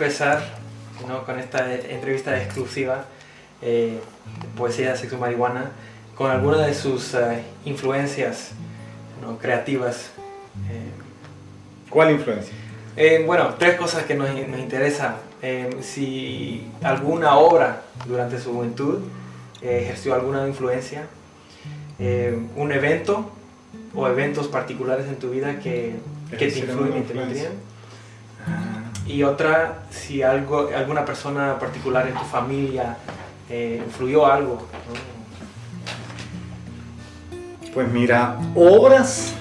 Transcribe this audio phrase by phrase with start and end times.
[0.00, 0.42] Empezar
[1.26, 3.04] con esta entrevista exclusiva
[3.60, 4.00] eh,
[4.40, 5.72] de poesía, sexo, marihuana,
[6.14, 8.52] con algunas de sus eh, influencias
[9.42, 10.12] creativas.
[10.70, 10.88] Eh.
[11.90, 12.54] ¿Cuál influencia?
[13.26, 15.16] bueno, tres cosas que nos, nos interesan.
[15.82, 19.00] si alguna obra durante su juventud
[19.60, 21.08] ejerció alguna influencia,
[22.56, 23.30] un evento
[23.94, 25.96] o eventos particulares en tu vida que,
[26.30, 27.12] que te influyen te
[29.12, 32.96] y otra si algo, alguna persona particular en tu familia
[33.48, 34.66] eh, influyó algo.
[37.74, 39.34] Pues mira, obras.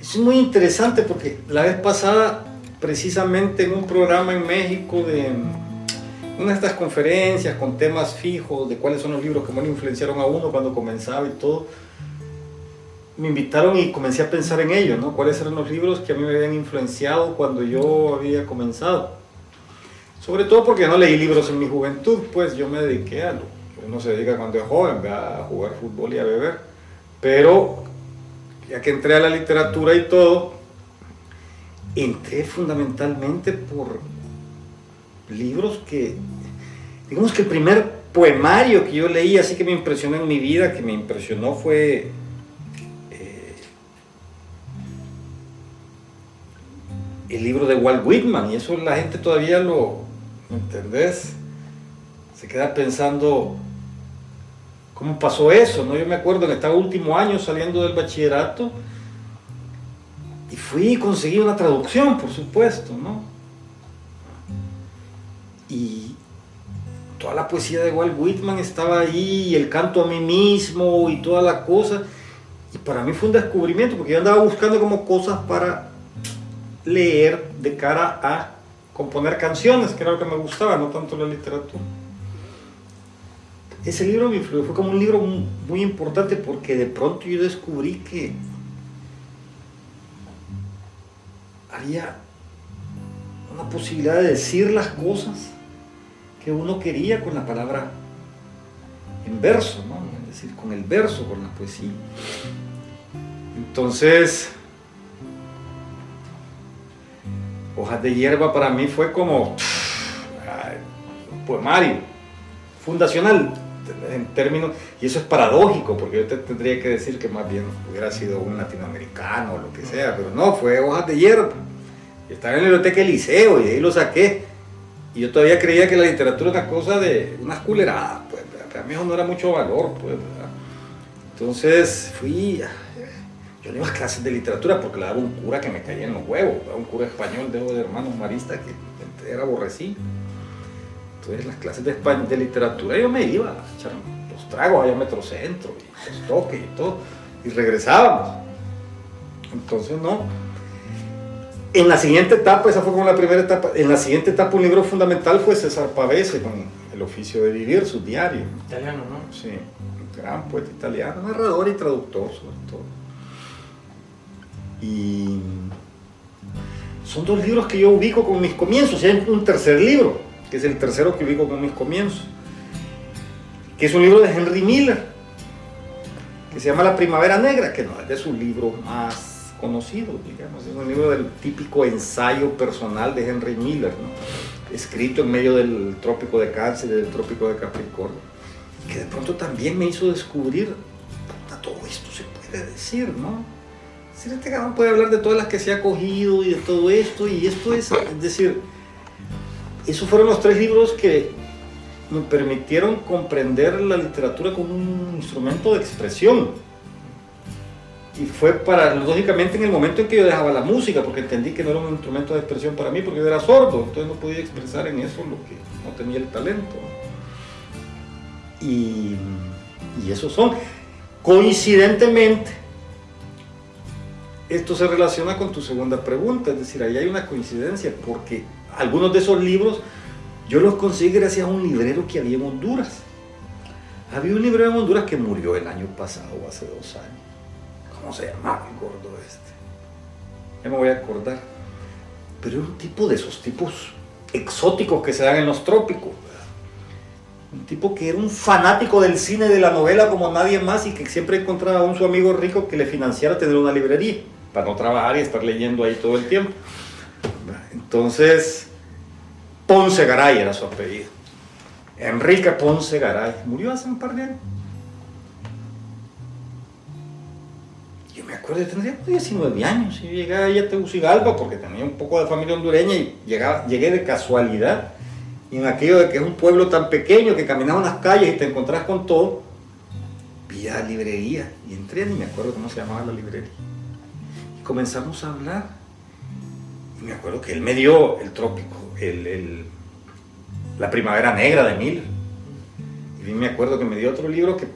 [0.00, 2.44] Es muy interesante porque la vez pasada,
[2.80, 5.32] precisamente en un programa en México de
[6.38, 10.20] una de estas conferencias con temas fijos de cuáles son los libros que más influenciaron
[10.20, 11.66] a uno cuando comenzaba y todo,
[13.18, 15.14] me invitaron y comencé a pensar en ello, ¿no?
[15.14, 19.10] ¿Cuáles eran los libros que a mí me habían influenciado cuando yo había comenzado?
[20.20, 23.40] Sobre todo porque no leí libros en mi juventud, pues yo me dediqué a lo
[23.40, 26.60] que uno se dedica cuando es joven, a jugar fútbol y a beber.
[27.20, 27.82] Pero
[28.70, 30.52] ya que entré a la literatura y todo,
[31.96, 33.98] entré fundamentalmente por
[35.28, 36.14] libros que,
[37.10, 40.72] digamos que el primer poemario que yo leí, así que me impresionó en mi vida,
[40.72, 42.12] que me impresionó fue
[47.28, 49.98] el libro de Walt Whitman, y eso la gente todavía lo,
[50.50, 51.34] ¿entendés?
[52.34, 53.56] Se queda pensando,
[54.94, 55.84] ¿cómo pasó eso?
[55.84, 55.96] ¿no?
[55.96, 58.70] Yo me acuerdo en este último año saliendo del bachillerato,
[60.50, 63.22] y fui y conseguí una traducción, por supuesto, ¿no?
[65.68, 66.14] Y
[67.18, 71.20] toda la poesía de Walt Whitman estaba ahí, y el canto a mí mismo, y
[71.20, 72.04] toda la cosa,
[72.72, 75.87] y para mí fue un descubrimiento, porque yo andaba buscando como cosas para
[76.88, 78.54] leer de cara a
[78.92, 81.82] componer canciones, que era lo que me gustaba, no tanto la literatura.
[83.84, 85.20] Ese libro me influyó, fue como un libro
[85.68, 88.32] muy importante porque de pronto yo descubrí que
[91.70, 92.16] había
[93.52, 95.50] una posibilidad de decir las cosas
[96.44, 97.90] que uno quería con la palabra
[99.26, 99.96] en verso, ¿no?
[100.22, 101.90] es decir, con el verso, con la poesía.
[103.56, 104.50] Entonces,
[107.78, 109.56] Hojas de hierba para mí fue como
[111.46, 111.96] poemario,
[112.84, 113.54] fundacional
[114.12, 117.64] en términos, y eso es paradójico, porque yo te tendría que decir que más bien
[117.90, 121.50] hubiera sido un latinoamericano o lo que sea, pero no, fue hojas de hierba.
[122.28, 124.44] Estaba en la biblioteca del liceo y ahí lo saqué.
[125.14, 128.84] Y yo todavía creía que la literatura era una cosa de unas culeradas, pues, para
[128.84, 130.16] mí eso no era mucho valor, pues,
[131.32, 132.62] Entonces fui,
[133.72, 136.26] yo a clases de literatura porque le daba un cura que me caía en los
[136.26, 139.96] huevos, un cura español de, de hermanos maristas que era aborrecí.
[141.20, 143.92] Entonces las clases de, de literatura yo me iba a echar
[144.32, 146.98] los tragos allá a Metrocentro y los toques y todo,
[147.44, 148.38] y regresábamos.
[149.52, 150.22] Entonces no.
[151.74, 154.62] En la siguiente etapa, esa fue como la primera etapa, en la siguiente etapa un
[154.62, 156.52] libro fundamental fue César Pavese con
[156.94, 158.46] El oficio de vivir, su diario.
[158.66, 159.32] Italiano, ¿no?
[159.32, 162.97] Sí, un gran poeta italiano, narrador y traductor sobre todo.
[164.80, 165.38] Y
[167.04, 169.02] son dos libros que yo ubico con mis comienzos.
[169.02, 170.20] Hay un tercer libro,
[170.50, 172.24] que es el tercero que ubico con mis comienzos,
[173.78, 175.06] que es un libro de Henry Miller,
[176.52, 180.66] que se llama La Primavera Negra, que no es de su libro más conocido, digamos,
[180.66, 183.92] es un libro del típico ensayo personal de Henry Miller,
[184.72, 188.20] escrito en medio del trópico de Cáncer y del trópico de Capricornio,
[188.86, 190.74] que de pronto también me hizo descubrir,
[191.62, 193.57] todo esto se puede decir, ¿no?
[194.18, 196.90] Si este cabrón puede hablar de todas las que se ha cogido y de todo
[196.90, 198.60] esto, y esto es, es decir,
[199.86, 201.30] esos fueron los tres libros que
[202.10, 206.50] me permitieron comprender la literatura como un instrumento de expresión.
[208.20, 211.52] y fue para, lógicamente, en el momento en que yo dejaba la música, porque entendí
[211.52, 214.14] que no era un instrumento de expresión para mí, porque yo era sordo, entonces no
[214.14, 215.54] podía expresar en eso lo que
[215.84, 216.74] no tenía el talento.
[218.60, 219.14] Y,
[220.04, 220.50] y esos son.
[221.22, 222.50] Coincidentemente,
[224.48, 228.44] esto se relaciona con tu segunda pregunta, es decir, ahí hay una coincidencia, porque
[228.76, 229.80] algunos de esos libros
[230.48, 233.00] yo los conseguí gracias a un librero que había en Honduras.
[234.14, 237.20] Había un librero en Honduras que murió el año pasado, hace dos años.
[238.00, 239.38] ¿Cómo se llamaba el gordo este?
[240.64, 241.38] Ya me voy a acordar.
[242.40, 243.92] Pero era un tipo de esos tipos
[244.32, 246.12] exóticos que se dan en los trópicos.
[247.52, 250.92] Un tipo que era un fanático del cine, de la novela como nadie más y
[250.92, 254.16] que siempre encontraba a un su amigo rico que le financiara tener una librería
[254.58, 256.50] para no trabajar y estar leyendo ahí todo el tiempo.
[257.72, 258.66] Entonces,
[259.68, 261.06] Ponce Garay era su apellido.
[261.96, 263.34] Enrique Ponce Garay.
[263.46, 264.36] Murió hace un par de años.
[268.12, 270.00] Yo me acuerdo, tendría 19 años.
[270.02, 274.02] Y llegué ahí a Tegucigalpa porque tenía un poco de familia hondureña y llegué de
[274.02, 274.92] casualidad
[275.52, 278.38] y en aquello de que es un pueblo tan pequeño que caminas unas calles y
[278.38, 279.42] te encontrás con todo,
[280.48, 283.48] vi la librería y entré, ni me acuerdo cómo se llamaba la librería.
[284.68, 285.64] Comenzamos a hablar.
[287.02, 289.64] Me acuerdo que él me dio el trópico, el,
[290.78, 292.02] la primavera negra de Miller.
[293.26, 294.66] Y me acuerdo que me dio otro libro que,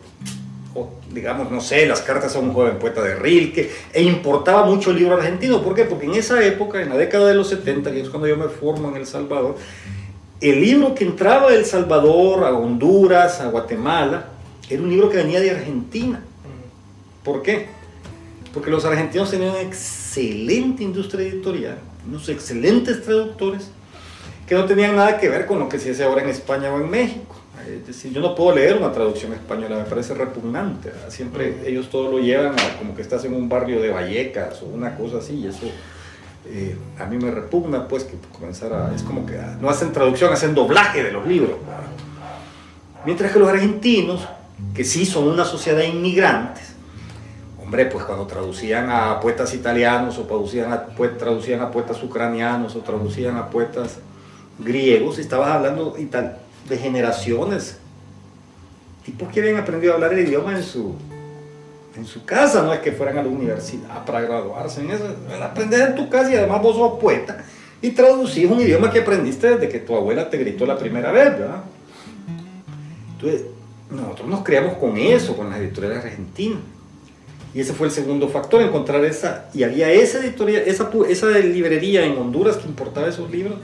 [1.12, 4.96] digamos, no sé, las cartas a un joven poeta de Rilke, e importaba mucho el
[4.96, 5.62] libro argentino.
[5.62, 5.84] ¿Por qué?
[5.84, 8.48] Porque en esa época, en la década de los 70, que es cuando yo me
[8.48, 9.56] formo en El Salvador,
[10.40, 14.28] el libro que entraba de El Salvador, a Honduras, a Guatemala,
[14.70, 16.24] era un libro que venía de Argentina.
[17.22, 17.81] ¿Por qué?
[18.52, 23.70] Porque los argentinos tenían una excelente industria editorial, unos excelentes traductores,
[24.46, 26.80] que no tenían nada que ver con lo que se hace ahora en España o
[26.80, 27.36] en México.
[27.66, 30.92] Es decir, yo no puedo leer una traducción española, me parece repugnante.
[31.08, 34.66] Siempre ellos todo lo llevan a como que estás en un barrio de Vallecas o
[34.66, 35.66] una cosa así, y eso
[36.48, 40.32] eh, a mí me repugna pues que comenzar a, es como que no hacen traducción,
[40.32, 41.56] hacen doblaje de los libros.
[43.06, 44.26] Mientras que los argentinos,
[44.74, 46.71] que sí son una sociedad de inmigrantes,
[47.72, 52.76] hombre, pues cuando traducían a poetas italianos o traducían a, pues, traducían a poetas ucranianos
[52.76, 53.96] o traducían a poetas
[54.58, 57.78] griegos, estabas hablando de generaciones.
[59.06, 60.96] Tipos que habían aprendido a hablar el idioma en su,
[61.96, 65.04] en su casa, no es que fueran a la universidad para graduarse en eso,
[65.42, 67.42] aprender en tu casa y además vos sos poeta
[67.80, 71.38] y traducís un idioma que aprendiste desde que tu abuela te gritó la primera vez,
[71.38, 71.62] ¿verdad?
[73.14, 73.46] Entonces,
[73.90, 76.60] nosotros nos creamos con eso, con las editoriales argentinas.
[77.54, 82.04] Y ese fue el segundo factor, encontrar esa, y había esa editorial, esa, esa librería
[82.04, 83.58] en Honduras que importaba esos libros,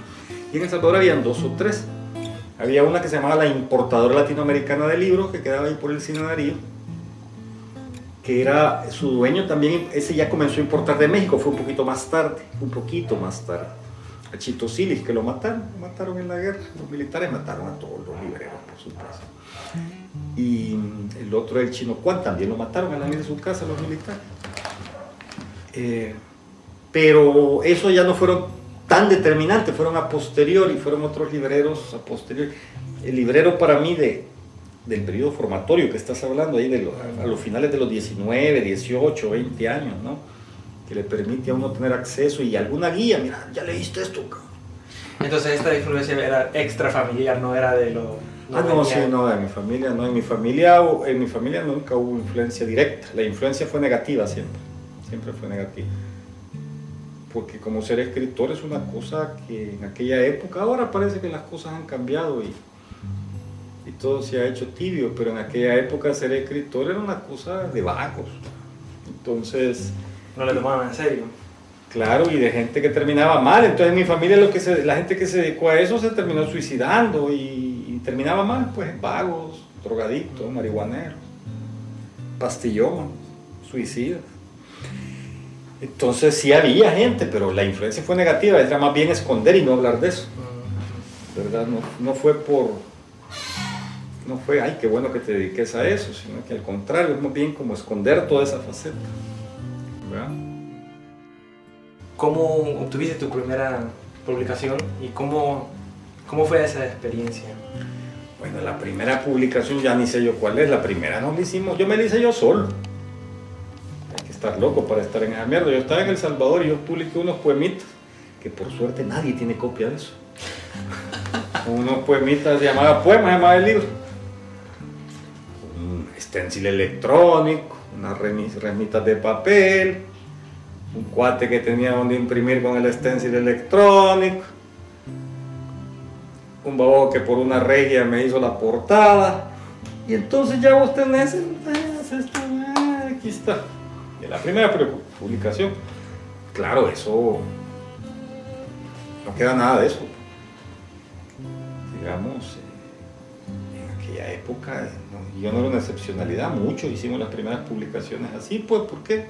[0.53, 1.85] y en El Salvador habían dos o tres.
[2.59, 6.01] Había una que se llamaba la Importadora Latinoamericana de Libros, que quedaba ahí por el
[6.01, 6.55] Cine Darío,
[8.23, 11.85] que era su dueño también, ese ya comenzó a importar de México, fue un poquito
[11.85, 13.69] más tarde, un poquito más tarde.
[14.35, 17.79] A Chito Silis, que lo mataron, lo mataron en la guerra, los militares mataron a
[17.79, 19.23] todos los libreros, por supuesto.
[20.39, 20.77] Y
[21.21, 24.23] el otro, el chino Juan, también lo mataron en la de su casa los militares.
[25.75, 26.15] Eh,
[26.93, 28.47] pero eso ya no fueron
[28.87, 32.53] tan determinantes, fueron a posteriori, fueron otros libreros a posteriori.
[33.05, 34.25] El librero para mí de,
[34.87, 36.89] del periodo formatorio que estás hablando ahí, de
[37.21, 40.19] a los finales de los 19, 18, 20 años, ¿no?
[40.89, 44.23] Que le permite a uno tener acceso y alguna guía, mira, ya leíste esto.
[45.21, 48.17] Entonces esta influencia era extra familiar, no era de lo...
[48.53, 51.97] ah, no, sí, no, de mi familia, no, en mi familia, en mi familia nunca
[51.97, 54.61] hubo influencia directa, la influencia fue negativa siempre,
[55.09, 55.87] siempre fue negativa.
[57.33, 61.43] Porque como ser escritor es una cosa que en aquella época, ahora parece que las
[61.43, 62.53] cosas han cambiado y
[63.89, 67.65] y todo se ha hecho tibio, pero en aquella época ser escritor era una cosa
[67.65, 68.29] de vagos.
[69.07, 69.93] Entonces...
[70.37, 71.25] No le tomaban en serio.
[71.91, 73.65] Claro, y de gente que terminaba mal.
[73.65, 76.11] Entonces en mi familia lo que se, la gente que se dedicó a eso se
[76.11, 77.68] terminó suicidando y,
[78.09, 81.19] terminaba mal, pues vagos, drogadictos, marihuaneros,
[82.39, 83.11] pastillón,
[83.71, 84.23] suicidas.
[85.83, 89.75] Entonces sí había gente, pero la influencia fue negativa, era más bien esconder y no
[89.75, 90.27] hablar de eso.
[91.37, 91.67] ¿Verdad?
[91.67, 92.71] No, no fue por,
[94.27, 97.21] no fue, ay, qué bueno que te dediques a eso, sino que al contrario, es
[97.21, 98.97] más bien como esconder toda esa faceta.
[100.11, 100.31] ¿verdad?
[102.17, 102.43] ¿Cómo
[102.81, 103.85] obtuviste tu primera
[104.25, 105.69] publicación y cómo,
[106.27, 107.58] cómo fue esa experiencia?
[108.39, 111.77] Bueno, la primera publicación ya ni sé yo cuál es, la primera no la hicimos,
[111.77, 112.69] yo me la hice yo solo.
[114.17, 115.71] Hay que estar loco para estar en esa mierda.
[115.71, 117.87] Yo estaba en El Salvador y yo publiqué unos poemitas,
[118.43, 120.13] que por suerte nadie tiene copia de eso.
[121.67, 123.99] unos poemitas llamados poemas, llamaba el libro
[125.79, 129.99] un stencil electrónico, unas remitas de papel,
[130.95, 134.45] un cuate que tenía donde imprimir con el stencil electrónico,
[136.69, 139.51] un babo que por una regia me hizo la portada,
[140.07, 143.63] y entonces ya vos tenés, ah, aquí está,
[144.21, 144.71] de la primera
[145.19, 145.73] publicación.
[146.53, 147.39] Claro, eso
[149.25, 150.01] no queda nada de eso.
[151.99, 154.89] Digamos, eh, en aquella época,
[155.41, 159.27] yo no era una excepcionalidad, muchos hicimos las primeras publicaciones así, pues, ¿por qué?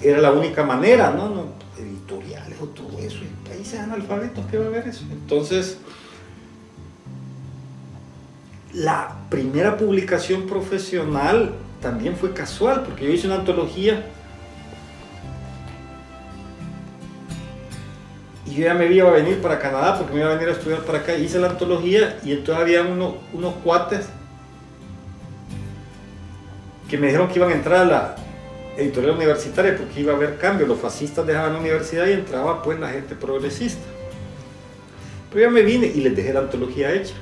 [0.00, 1.28] era la única manera, ¿no?
[1.30, 1.46] no
[1.78, 3.20] editoriales o todo eso,
[3.64, 5.04] países analfabetos, ¿qué va a haber eso?
[5.10, 5.78] Entonces,
[8.74, 14.04] la primera publicación profesional también fue casual, porque yo hice una antología
[18.46, 20.52] y yo ya me iba a venir para Canadá porque me iba a venir a
[20.52, 21.14] estudiar para acá.
[21.14, 24.08] Hice la antología y entonces había uno, unos cuates
[26.90, 28.16] que me dijeron que iban a entrar a la
[28.76, 30.66] editorial universitaria porque iba a haber cambio.
[30.66, 33.82] Los fascistas dejaban la universidad y entraba pues la gente progresista.
[35.30, 37.14] Pero ya me vine y les dejé la antología hecha.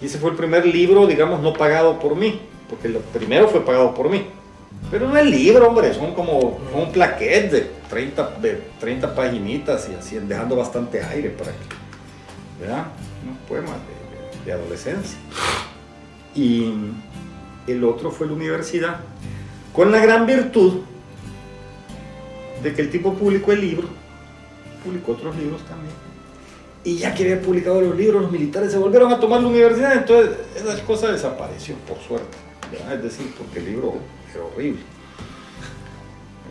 [0.00, 3.64] Y ese fue el primer libro, digamos, no pagado por mí, porque el primero fue
[3.64, 4.24] pagado por mí.
[4.90, 9.94] Pero no es libro, hombre, son como un plaquet de 30, de 30 paginitas y
[9.94, 12.86] así, dejando bastante aire para que, ¿verdad?
[13.28, 15.18] Un poema de, de adolescencia.
[16.34, 16.72] Y
[17.66, 19.00] el otro fue la universidad,
[19.72, 20.80] con la gran virtud
[22.62, 23.88] de que el tipo publicó el libro,
[24.84, 25.94] publicó otros libros también.
[26.82, 29.92] Y ya que había publicado los libros, los militares se volvieron a tomar la universidad,
[29.94, 32.36] entonces esa cosa desapareció, por suerte.
[32.92, 33.94] Es decir, porque el libro
[34.32, 34.80] era horrible.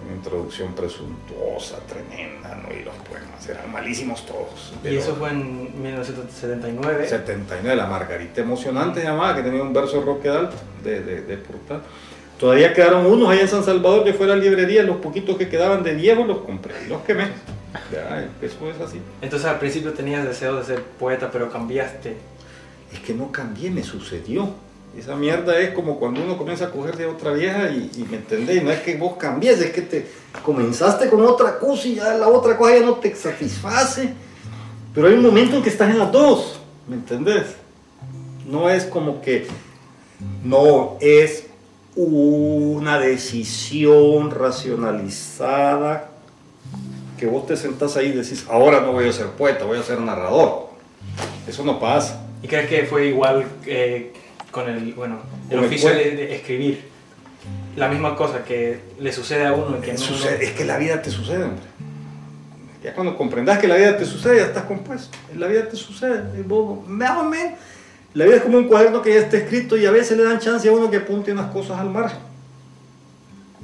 [0.06, 2.74] Una introducción presuntuosa, tremenda, ¿no?
[2.76, 4.74] y los poemas eran malísimos todos.
[4.84, 7.08] ¿Y eso fue en 1979?
[7.08, 11.82] 79, la Margarita Emocionante llamada, que tenía un verso roque alto de, de, de portal.
[12.40, 15.84] Todavía quedaron unos ahí en San Salvador que fue la librería, los poquitos que quedaban
[15.84, 17.28] de viejo los compré los quemé.
[17.92, 19.02] Ya, eso es así.
[19.22, 22.16] Entonces al principio tenías deseo de ser poeta, pero cambiaste.
[22.94, 24.50] Es que no cambié, me sucedió.
[24.98, 28.64] Esa mierda es como cuando uno comienza a coger de otra vieja y, me entendés,
[28.64, 30.08] no es que vos cambies, es que te
[30.44, 34.14] comenzaste con otra cosa y ya la otra cosa ya no te satisface.
[34.96, 37.56] Pero hay un momento en que estás en las dos, ¿me entendés?
[38.50, 39.46] No es como que
[40.44, 41.49] no es
[42.06, 46.10] una decisión racionalizada
[47.18, 49.84] que vos te sentás ahí y decís, ahora no voy a ser poeta, voy a
[49.84, 50.70] ser narrador.
[51.48, 52.26] Eso no pasa.
[52.42, 54.14] ¿Y crees que fue igual eh,
[54.52, 55.18] con el, bueno,
[55.50, 56.88] el oficio de, escribir?
[57.76, 59.82] La misma cosa que le sucede a uno.
[59.82, 61.64] Que Es que la vida te sucede, hombre.
[62.84, 65.18] Ya cuando comprendas que la vida te sucede, ya estás compuesto.
[65.36, 66.24] La vida te sucede.
[66.88, 67.60] Más o menos.
[68.14, 70.40] La vida es como un cuaderno que ya está escrito y a veces le dan
[70.40, 72.20] chance a uno que apunte unas cosas al margen.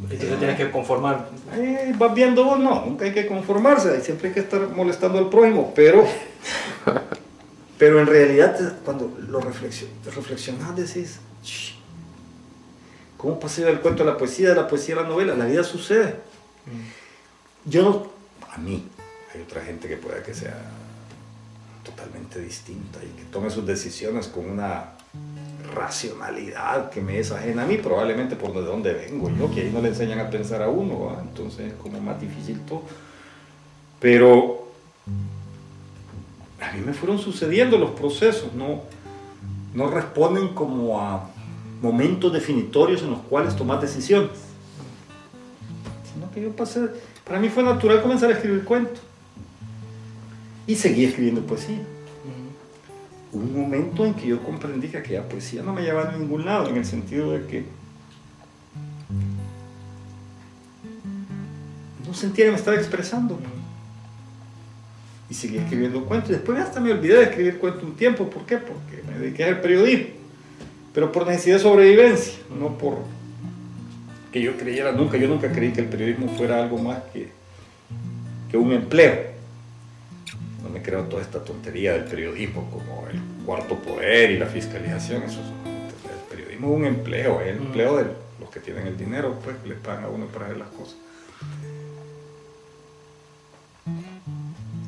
[0.01, 1.29] Entonces tienes que conformar.
[1.53, 5.29] Eh, vas viendo vos, no, nunca hay que conformarse, siempre hay que estar molestando al
[5.29, 6.05] prójimo, pero,
[7.77, 11.19] pero en realidad cuando lo reflexionas decís,
[13.17, 15.33] ¿cómo pasa del cuento a la poesía, de la poesía a la novela?
[15.35, 16.15] La vida sucede.
[16.65, 17.69] Mm.
[17.69, 18.07] Yo no,
[18.53, 18.85] a mí,
[19.33, 20.55] hay otra gente que pueda que sea
[21.85, 24.95] totalmente distinta y que tome sus decisiones con una
[25.73, 29.71] racionalidad que me es ajena a mí, probablemente por de dónde vengo yo, que ahí
[29.71, 32.83] no le enseñan a pensar a uno, entonces es como más difícil todo.
[33.99, 34.67] Pero
[36.59, 38.81] a mí me fueron sucediendo los procesos, no,
[39.73, 41.29] no responden como a
[41.81, 44.31] momentos definitorios en los cuales tomar decisiones,
[46.13, 46.89] sino que yo pasé,
[47.23, 49.01] para mí fue natural comenzar a escribir cuentos
[50.67, 51.79] y seguí escribiendo poesía
[53.35, 56.69] un momento en que yo comprendí que aquella poesía no me llevaba a ningún lado,
[56.69, 57.65] en el sentido de que
[62.07, 63.37] no sentía que me estaba expresando.
[65.29, 66.29] Y seguí escribiendo cuentos.
[66.29, 68.29] Después hasta me olvidé de escribir cuentos un tiempo.
[68.29, 68.57] ¿Por qué?
[68.57, 70.13] Porque me dediqué al periodismo.
[70.93, 72.99] Pero por necesidad de sobrevivencia, no por
[74.31, 75.17] que yo creyera nunca.
[75.17, 77.29] Yo nunca creí que el periodismo fuera algo más que,
[78.49, 79.34] que un empleo
[80.65, 85.23] no me creo toda esta tontería del periodismo como el cuarto poder y la fiscalización.
[85.23, 87.65] Eso el periodismo es un empleo, es el mm.
[87.67, 88.05] empleo de
[88.39, 90.95] los que tienen el dinero, pues les pagan a uno para hacer las cosas.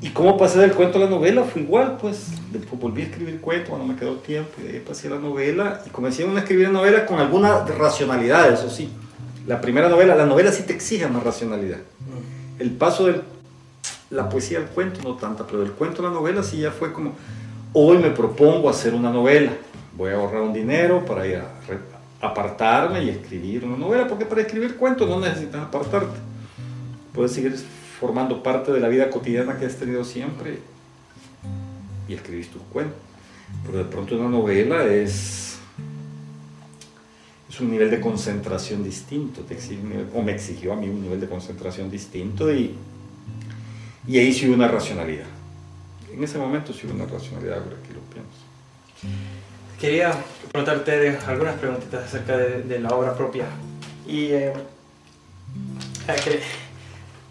[0.01, 1.43] ¿Y cómo pasé del cuento a la novela?
[1.43, 2.27] Fue igual, pues.
[2.51, 5.19] Después volví a escribir cuento cuando me quedó tiempo y de ahí pasé a la
[5.19, 8.89] novela y comencé a escribir novela con alguna racionalidad, eso sí.
[9.45, 11.77] La primera novela, la novela sí te exige más racionalidad.
[11.77, 12.61] Mm.
[12.61, 13.21] El paso del
[14.09, 16.93] la poesía del cuento no tanta, pero del cuento a la novela sí ya fue
[16.93, 17.13] como,
[17.73, 19.51] hoy me propongo hacer una novela,
[19.95, 21.51] voy a ahorrar un dinero para ir a
[22.21, 26.17] apartarme y escribir una novela, porque para escribir cuentos no necesitas apartarte.
[27.13, 27.55] Puedes seguir
[27.99, 30.59] formando parte de la vida cotidiana que has tenido siempre
[32.07, 32.97] y escribís tus cuentos.
[33.65, 35.57] Pero de pronto una novela es,
[37.49, 39.57] es un nivel de concentración distinto, te
[40.13, 42.75] o me exigió a mí un nivel de concentración distinto y,
[44.07, 45.25] y ahí sí una racionalidad.
[46.11, 48.47] En ese momento sí hubo una racionalidad, ahora que lo pienso.
[49.79, 50.11] Quería
[50.51, 53.45] preguntarte algunas preguntitas acerca de, la obra propia.
[54.07, 54.53] Y eh,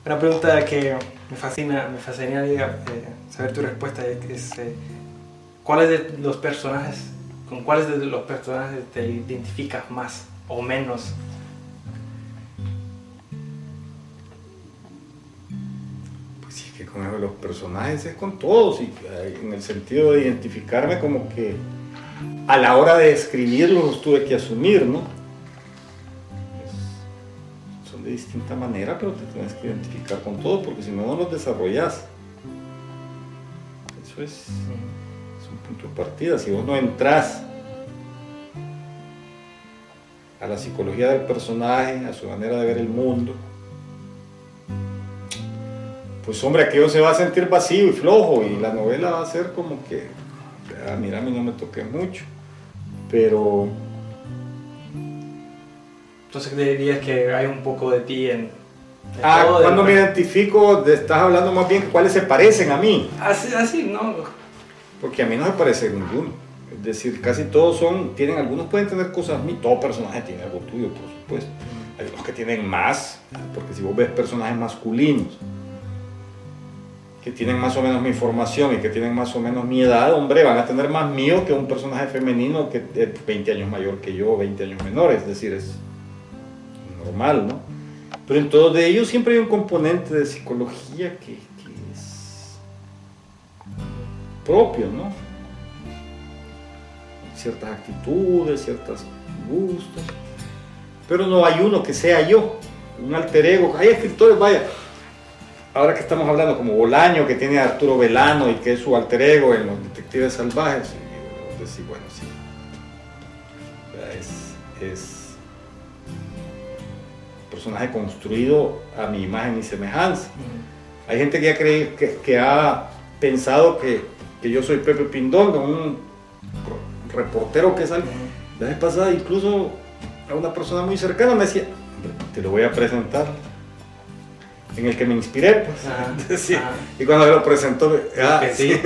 [0.05, 0.97] una pregunta que
[1.31, 4.75] me fascina, me fascinaría eh, saber tu respuesta es eh,
[5.65, 7.07] ¿cuáles de los personajes,
[7.49, 11.13] con cuáles de los personajes te identificas más o menos?
[16.97, 18.93] Con los personajes es con todos, y
[19.43, 21.57] en el sentido de identificarme como que
[22.47, 25.03] a la hora de escribirlos los tuve que asumir, ¿no?
[27.91, 31.17] son de distinta manera, pero te tienes que identificar con todo, porque si no, no
[31.17, 32.05] los desarrollas.
[34.03, 36.39] Eso es, es un punto de partida.
[36.39, 37.43] Si vos no entras
[40.41, 43.35] a la psicología del personaje, a su manera de ver el mundo,
[46.27, 49.27] pues hombre, aquello se va a sentir vacío y flojo y la novela va a
[49.27, 50.09] ser como que,
[50.89, 52.25] ah, mira, a mí no me toqué mucho.
[53.09, 53.69] Pero...
[56.27, 58.51] Entonces dirías que hay un poco de ti en...
[59.23, 63.09] ah, cuando me identifico, estás hablando más bien cuáles se parecen a mí.
[63.21, 64.17] Así, así, no.
[65.01, 66.31] Porque a mí no me parece ninguno.
[66.73, 70.59] Es decir, casi todos son, tienen, algunos pueden tener cosas mí, todo personaje tiene algo
[70.59, 71.51] tuyo, por supuesto.
[72.01, 73.21] Hay unos que tienen más,
[73.55, 75.39] porque si vos ves personajes masculinos,
[77.27, 80.15] que tienen más o menos mi formación y que tienen más o menos mi edad,
[80.15, 84.01] hombre, van a tener más mío que un personaje femenino que es 20 años mayor
[84.01, 85.75] que yo, 20 años menor, es decir, es
[87.05, 87.59] normal, ¿no?
[88.29, 91.33] Pero en todos de ellos siempre hay un componente de psicología que,
[91.93, 92.61] es
[94.45, 95.13] propio, ¿no?
[97.35, 99.01] Ciertas actitudes, ciertos
[99.51, 100.05] gustos,
[101.09, 102.61] pero no hay uno que sea yo,
[103.05, 103.75] un alter ego.
[103.77, 104.63] Hay escritores, vaya,
[105.77, 108.97] ahora que estamos hablando como Bolaño, que tiene a Arturo Velano y que es su
[108.97, 112.27] alter ego en los detectives salvajes, y decir, bueno, sí,
[114.81, 115.37] es,
[116.07, 120.29] un personaje construido a mi imagen y semejanza.
[121.09, 122.89] Hay gente que ha, creído, que, ha
[123.21, 124.03] pensado que,
[124.43, 125.99] yo soy Pepe Pindón, un
[127.13, 128.05] reportero que sale.
[128.59, 129.71] La vez pasada incluso
[130.31, 131.65] a una persona muy cercana me decía,
[132.35, 133.27] te lo voy a presentar
[134.77, 135.67] en el que me inspiré,
[136.29, 136.51] pues.
[136.99, 138.73] Y cuando lo presentó, ah, sí.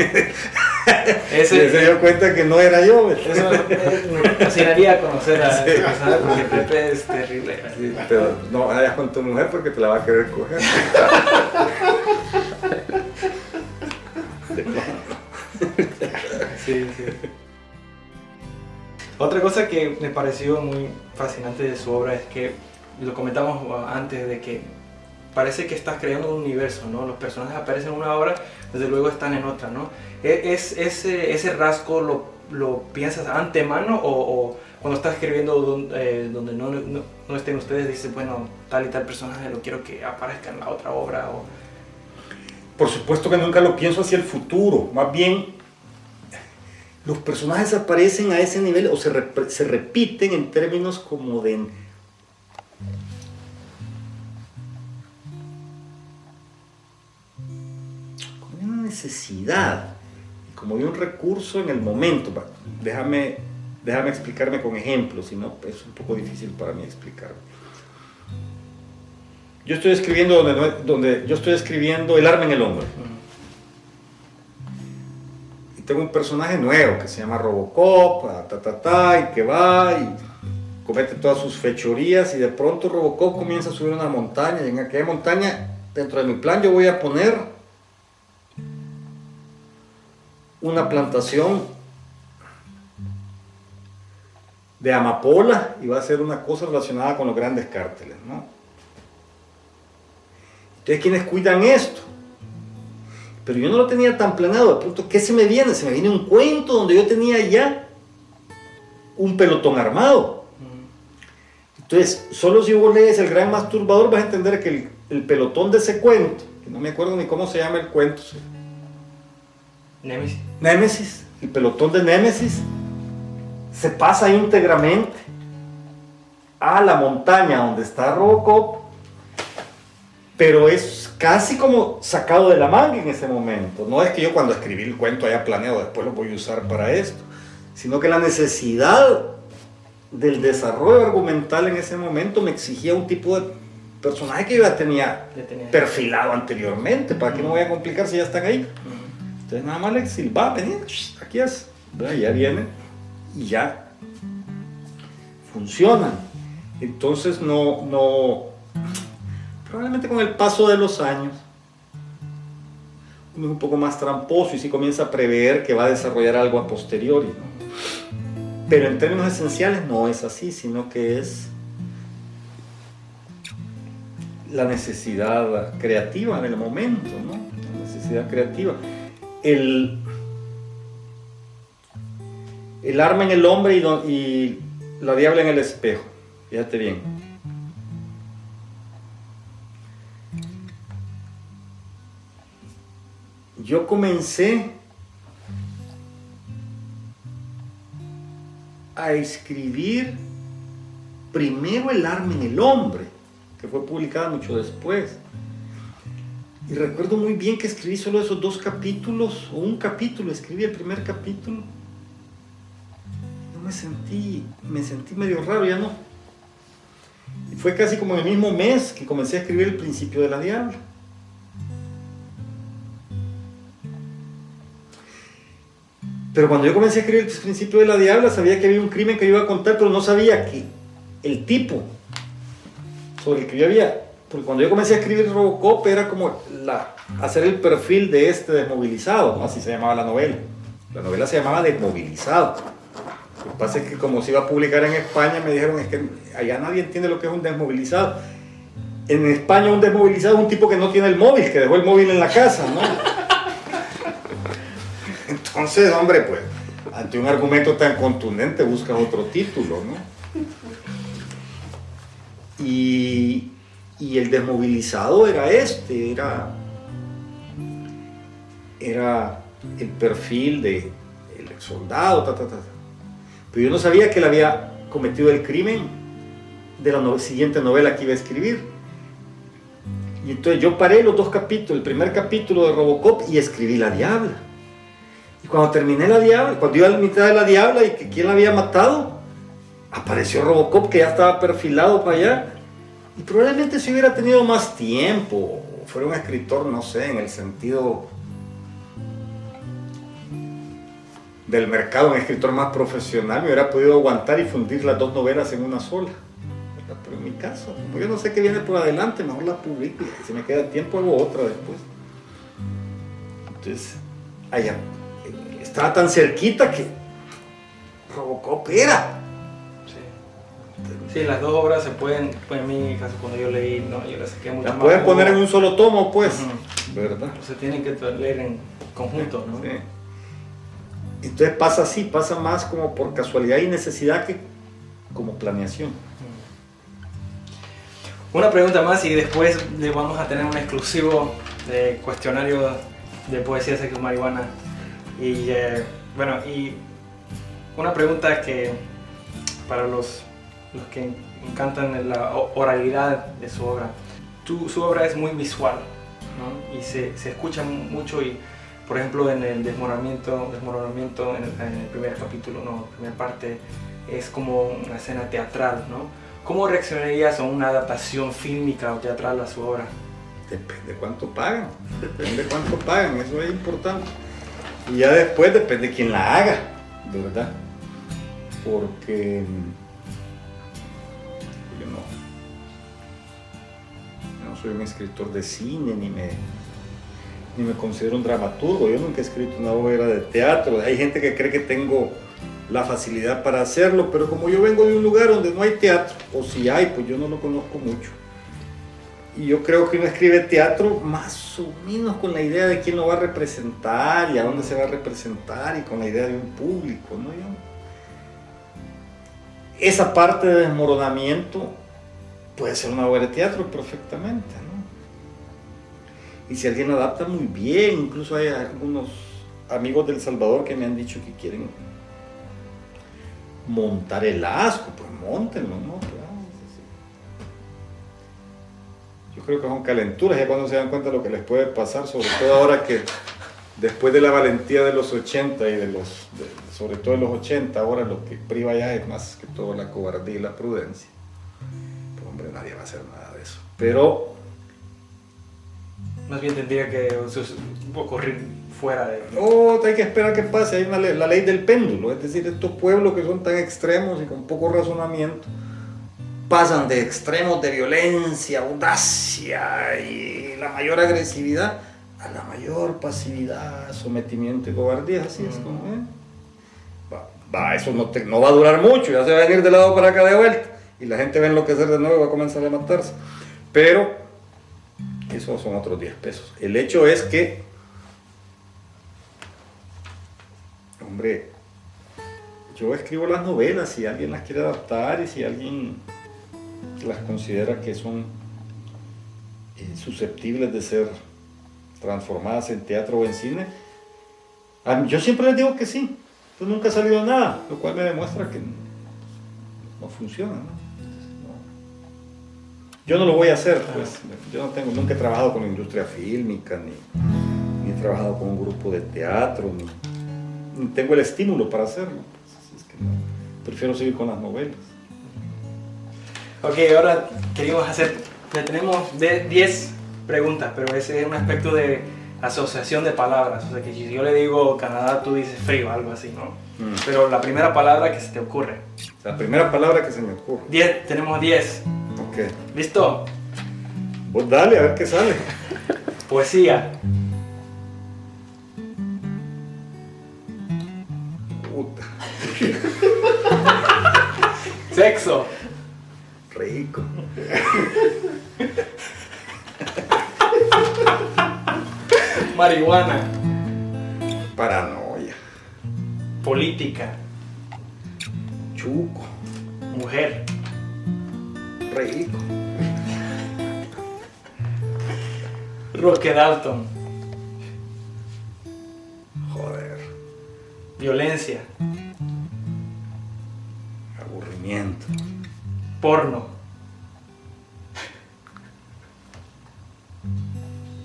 [1.32, 3.10] Ese, se dio cuenta que no era yo.
[3.12, 7.58] Eso me, fascinaría conocer a esa persona porque Pepe es terrible.
[8.08, 10.60] Pero no vayas con tu mujer porque te la va a querer coger.
[16.64, 17.04] sí, sí.
[19.18, 22.52] Otra cosa que me pareció muy fascinante de su obra es que
[23.02, 24.62] lo comentamos antes de que
[25.34, 27.06] parece que estás creando un universo, ¿no?
[27.06, 28.34] Los personajes aparecen en una obra,
[28.72, 29.90] desde luego están en otra, ¿no?
[30.22, 36.28] E, ¿Es, ese, ese rasgo lo, lo piensas antemano o, cuando estás escribiendo donde, eh,
[36.30, 40.50] donde no, no, estén ustedes dices, bueno, tal y tal personaje lo quiero que aparezca
[40.50, 41.30] en la otra obra?
[41.30, 41.44] O...
[42.78, 45.60] Por supuesto que nunca lo pienso hacia el futuro, más bien
[47.04, 49.10] los personajes aparecen a ese nivel o se,
[49.48, 51.66] se repiten en términos como de
[59.02, 59.94] necesidad,
[60.54, 62.30] como de un recurso en el momento.
[62.82, 63.38] Déjame,
[63.84, 67.36] déjame explicarme con ejemplos, si no es un poco difícil para mí explicarme.
[69.64, 72.84] Yo estoy escribiendo donde, donde yo estoy escribiendo El arma en el hombro.
[75.78, 79.92] Y tengo un personaje nuevo que se llama Robocop, ta, ta, ta, y que va
[79.92, 84.70] y comete todas sus fechorías y de pronto Robocop comienza a subir una montaña y
[84.70, 87.59] en aquella montaña, dentro de mi plan, yo voy a poner
[90.60, 91.62] una plantación
[94.78, 98.44] de amapola y va a ser una cosa relacionada con los grandes cárteles, ¿no?
[100.78, 102.00] Entonces, ¿quiénes cuidan esto?
[103.44, 105.74] Pero yo no lo tenía tan planeado, de pronto, ¿qué se me viene?
[105.74, 107.88] Se me viene un cuento donde yo tenía ya
[109.16, 110.44] un pelotón armado.
[111.78, 115.70] Entonces, solo si vos lees El Gran Masturbador vas a entender que el, el pelotón
[115.70, 118.22] de ese cuento, que no me acuerdo ni cómo se llama el cuento,
[120.02, 120.38] Némesis.
[120.60, 122.60] Némesis, el pelotón de Némesis,
[123.72, 125.16] se pasa íntegramente
[126.58, 128.80] a la montaña donde está Robocop,
[130.36, 133.86] pero es casi como sacado de la manga en ese momento.
[133.88, 136.62] No es que yo cuando escribí el cuento haya planeado, después lo voy a usar
[136.62, 137.22] para esto,
[137.74, 139.22] sino que la necesidad
[140.10, 143.48] del desarrollo argumental en ese momento me exigía un tipo de
[144.00, 145.26] personaje que yo ya tenía,
[145.70, 147.14] perfilado anteriormente.
[147.14, 148.66] ¿Para qué me voy a complicar si ya están ahí?
[149.50, 150.78] Entonces nada más le va, venir,
[151.20, 151.66] aquí es.
[151.98, 152.66] Ya viene
[153.36, 153.88] y ya
[155.52, 156.12] funcionan.
[156.80, 158.44] Entonces no, no,
[159.68, 161.32] probablemente con el paso de los años,
[163.36, 166.36] uno es un poco más tramposo y si comienza a prever que va a desarrollar
[166.36, 167.30] algo a posteriori.
[168.68, 171.48] Pero en términos esenciales no es así, sino que es
[174.52, 177.32] la necesidad creativa del momento, ¿no?
[177.32, 178.76] La necesidad creativa.
[179.42, 179.98] El,
[182.82, 184.60] el arma en el hombre y, y
[185.00, 186.04] la diabla en el espejo.
[186.50, 187.00] Fíjate bien.
[193.64, 194.70] Yo comencé
[198.96, 200.16] a escribir
[201.32, 203.04] primero el arma en el hombre,
[203.60, 205.16] que fue publicada mucho después.
[206.70, 210.70] Y recuerdo muy bien que escribí solo esos dos capítulos, o un capítulo, escribí el
[210.70, 211.64] primer capítulo.
[213.52, 215.90] No me sentí, me sentí medio raro, ya no.
[217.50, 220.28] Y fue casi como en el mismo mes que comencé a escribir el principio de
[220.28, 220.78] la diabla.
[226.32, 228.90] Pero cuando yo comencé a escribir el principio de la diabla, sabía que había un
[228.90, 230.62] crimen que yo iba a contar, pero no sabía que
[231.24, 231.82] el tipo
[233.24, 234.09] sobre el que yo había.
[234.30, 236.40] Porque cuando yo comencé a escribir Robocop era como
[237.20, 240.36] hacer el perfil de este desmovilizado, así se llamaba la novela.
[240.94, 242.56] La novela se llamaba Desmovilizado.
[243.44, 245.88] Lo que pasa es que como se iba a publicar en España, me dijeron es
[245.88, 246.00] que
[246.36, 248.20] allá nadie entiende lo que es un desmovilizado.
[249.08, 251.84] En España un desmovilizado es un tipo que no tiene el móvil, que dejó el
[251.84, 252.80] móvil en la casa, ¿no?
[255.28, 256.40] Entonces, hombre, pues,
[256.92, 259.96] ante un argumento tan contundente buscas otro título, ¿no?
[262.64, 263.50] Y,
[264.00, 266.54] el desmovilizado era este, era,
[268.80, 269.42] era
[269.78, 270.90] el perfil de
[271.38, 272.56] el soldado, ta, ta, ta.
[273.52, 275.82] Pero yo no sabía que él había cometido el crimen
[276.82, 278.60] de la siguiente novela que iba a escribir.
[280.26, 283.90] Y entonces yo paré los dos capítulos, el primer capítulo de Robocop y escribí La
[283.90, 284.36] Diabla.
[285.42, 288.08] Y cuando terminé La Diabla, cuando iba a la mitad de La Diabla y que
[288.08, 289.20] quién la había matado,
[289.90, 292.54] apareció Robocop que ya estaba perfilado para allá.
[293.20, 298.08] Y probablemente si hubiera tenido más tiempo, fuera un escritor, no sé, en el sentido
[301.46, 305.52] del mercado, un escritor más profesional, me hubiera podido aguantar y fundir las dos novelas
[305.52, 306.08] en una sola.
[307.04, 310.32] Pero en mi caso, yo no sé qué viene por adelante, mejor la publico si
[310.32, 311.76] me queda tiempo hago otra después.
[313.48, 313.96] Entonces,
[314.50, 314.76] allá,
[315.60, 316.86] estaba tan cerquita que
[318.16, 319.19] Robocop era.
[321.12, 321.24] Sí.
[321.24, 324.30] las dos obras se pueden, pues en mi caso cuando yo leí, no, yo las
[324.30, 326.40] saqué mucho las pueden poner en un solo tomo, pues.
[326.94, 327.28] ¿Verdad?
[327.46, 328.58] se tienen que leer en
[328.94, 329.60] conjunto, ¿no?
[329.60, 329.70] Sí.
[331.22, 334.38] Entonces pasa así, pasa más como por casualidad y necesidad que
[335.12, 335.90] como planeación.
[338.32, 341.34] Una pregunta más y después le vamos a tener un exclusivo
[341.68, 342.70] de cuestionario
[343.28, 344.42] de poesía sexo marihuana.
[345.20, 345.84] Y eh,
[346.16, 346.74] bueno, y
[347.76, 348.70] una pregunta que
[349.68, 350.22] para los,
[350.74, 351.10] los que
[351.48, 353.90] encantan la oralidad de su obra.
[354.44, 355.76] Tu, su obra es muy visual
[356.38, 356.78] ¿no?
[356.78, 358.38] y se, se escucha mucho y
[358.90, 363.56] por ejemplo, en el desmoronamiento, desmoronamiento en, el, primer capítulo, no, primera parte,
[364.10, 366.08] es como una escena teatral, ¿no?
[366.42, 369.84] ¿Cómo reaccionarías a una adaptación fílmica o teatral a su obra?
[370.50, 371.68] Depende cuánto pagan,
[372.00, 374.08] depende cuánto pagan, eso es importante.
[374.92, 376.56] Y ya después depende quién la haga,
[377.12, 377.52] de verdad.
[378.64, 379.44] Porque
[384.60, 386.30] soy un escritor de cine ni me
[387.56, 391.20] ni me considero un dramaturgo, yo nunca he escrito una obra de teatro, hay gente
[391.20, 392.10] que cree que tengo
[392.70, 396.16] la facilidad para hacerlo, pero como yo vengo de un lugar donde no hay teatro,
[396.32, 398.10] o si hay, pues yo no lo conozco mucho.
[399.36, 402.96] Y yo creo que uno escribe teatro más o menos con la idea de quién
[402.96, 406.26] lo va a representar y a dónde se va a representar y con la idea
[406.26, 407.30] de un público, ¿no?
[409.80, 411.72] esa parte de desmoronamiento
[412.60, 416.52] puede ser una obra de teatro perfectamente, ¿no?
[416.52, 419.08] Y si alguien adapta muy bien, incluso hay algunos
[419.70, 421.70] amigos del Salvador que me han dicho que quieren
[423.66, 425.98] montar el asco, pues montenlo, ¿no?
[429.34, 431.66] Yo creo que son calenturas, ya cuando se dan cuenta de lo que les puede
[431.66, 433.00] pasar, sobre todo ahora que
[433.78, 436.28] después de la valentía de los 80 y de los,
[436.76, 439.90] sobre todo de los 80, ahora lo que priva ya es más que todo la
[439.90, 441.08] cobardía y la prudencia.
[442.50, 443.58] Pues nadie va a hacer nada de eso.
[443.76, 444.34] Pero...
[446.28, 447.08] Más bien tendría que
[447.94, 448.44] ocurrir
[448.80, 449.20] fuera de...
[449.36, 452.72] Oh, hay que esperar que pase, hay una la ley del péndulo, es decir, estos
[452.72, 455.48] pueblos que son tan extremos y con poco razonamiento,
[456.48, 461.78] pasan de extremos de violencia, audacia y la mayor agresividad
[462.20, 467.18] a la mayor pasividad, sometimiento y cobardía, así es como, ¿eh?
[467.54, 469.94] va, eso no, no, va a durar mucho, ya se va a venir de lado
[469.94, 472.30] para acá de vuelta y la gente va a enloquecer de nuevo y va a
[472.30, 473.12] comenzar a matarse.
[473.72, 474.14] Pero
[475.34, 476.52] esos son otros 10 pesos.
[476.60, 477.62] El hecho es que,
[481.00, 481.50] hombre,
[482.76, 485.96] yo escribo las novelas si alguien las quiere adaptar y si alguien
[487.06, 488.24] las considera que son
[489.76, 491.08] eh, susceptibles de ser
[492.00, 493.66] transformadas en teatro o en cine,
[495.06, 496.16] yo siempre les digo que sí,
[496.58, 498.58] pues nunca ha salido nada, lo cual me demuestra que
[500.00, 500.54] no, funciona.
[503.10, 504.20] Yo no lo voy a hacer, pues
[504.52, 506.92] yo no tengo, nunca he trabajado con la industria fílmica, ni,
[507.90, 512.20] he trabajado con un grupo de teatro, ni, tengo el estímulo para hacerlo.
[512.68, 512.84] Pues,
[513.64, 514.76] prefiero seguir con las novelas.
[516.62, 518.14] Ok, ahora queríamos hacer,
[518.54, 519.90] ya tenemos 10
[520.28, 522.02] preguntas, pero ese es un aspecto de
[522.40, 523.64] asociación de palabras.
[523.64, 526.52] O sea, que si yo le digo Canadá, tú dices frío, algo así, ¿no?
[526.78, 526.94] Mm.
[527.04, 528.82] Pero la primera palabra que se te ocurre.
[529.24, 530.62] La primera palabra que se me ocurre.
[530.68, 531.82] Diez, tenemos 10.
[532.30, 532.38] Ok.
[532.76, 533.24] ¿Listo?
[534.32, 535.34] Pues dale, a ver qué sale.
[536.28, 536.92] Poesía.
[541.68, 542.02] Puta.
[544.92, 545.44] Sexo.
[546.54, 547.02] Rico.
[552.56, 553.24] Marihuana.
[554.54, 555.34] Paranoia.
[556.44, 557.12] Política.
[558.76, 559.26] Chuco.
[559.96, 560.44] Mujer.
[561.94, 562.38] Rico.
[565.94, 566.86] Roque Dalton.
[569.52, 569.98] Joder.
[570.98, 571.60] Violencia.
[574.20, 575.06] Aburrimiento.
[576.00, 576.48] Porno.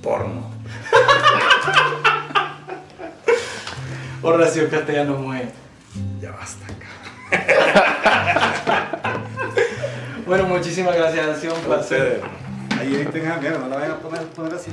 [0.01, 0.51] Porno.
[4.21, 5.51] Horacio Castellano Mujer.
[6.21, 6.65] Ya basta,
[10.25, 12.21] bueno, muchísimas gracias, ha sido un placer.
[12.79, 14.71] Ahí tengan, mira, no la vayan a poner, poner así.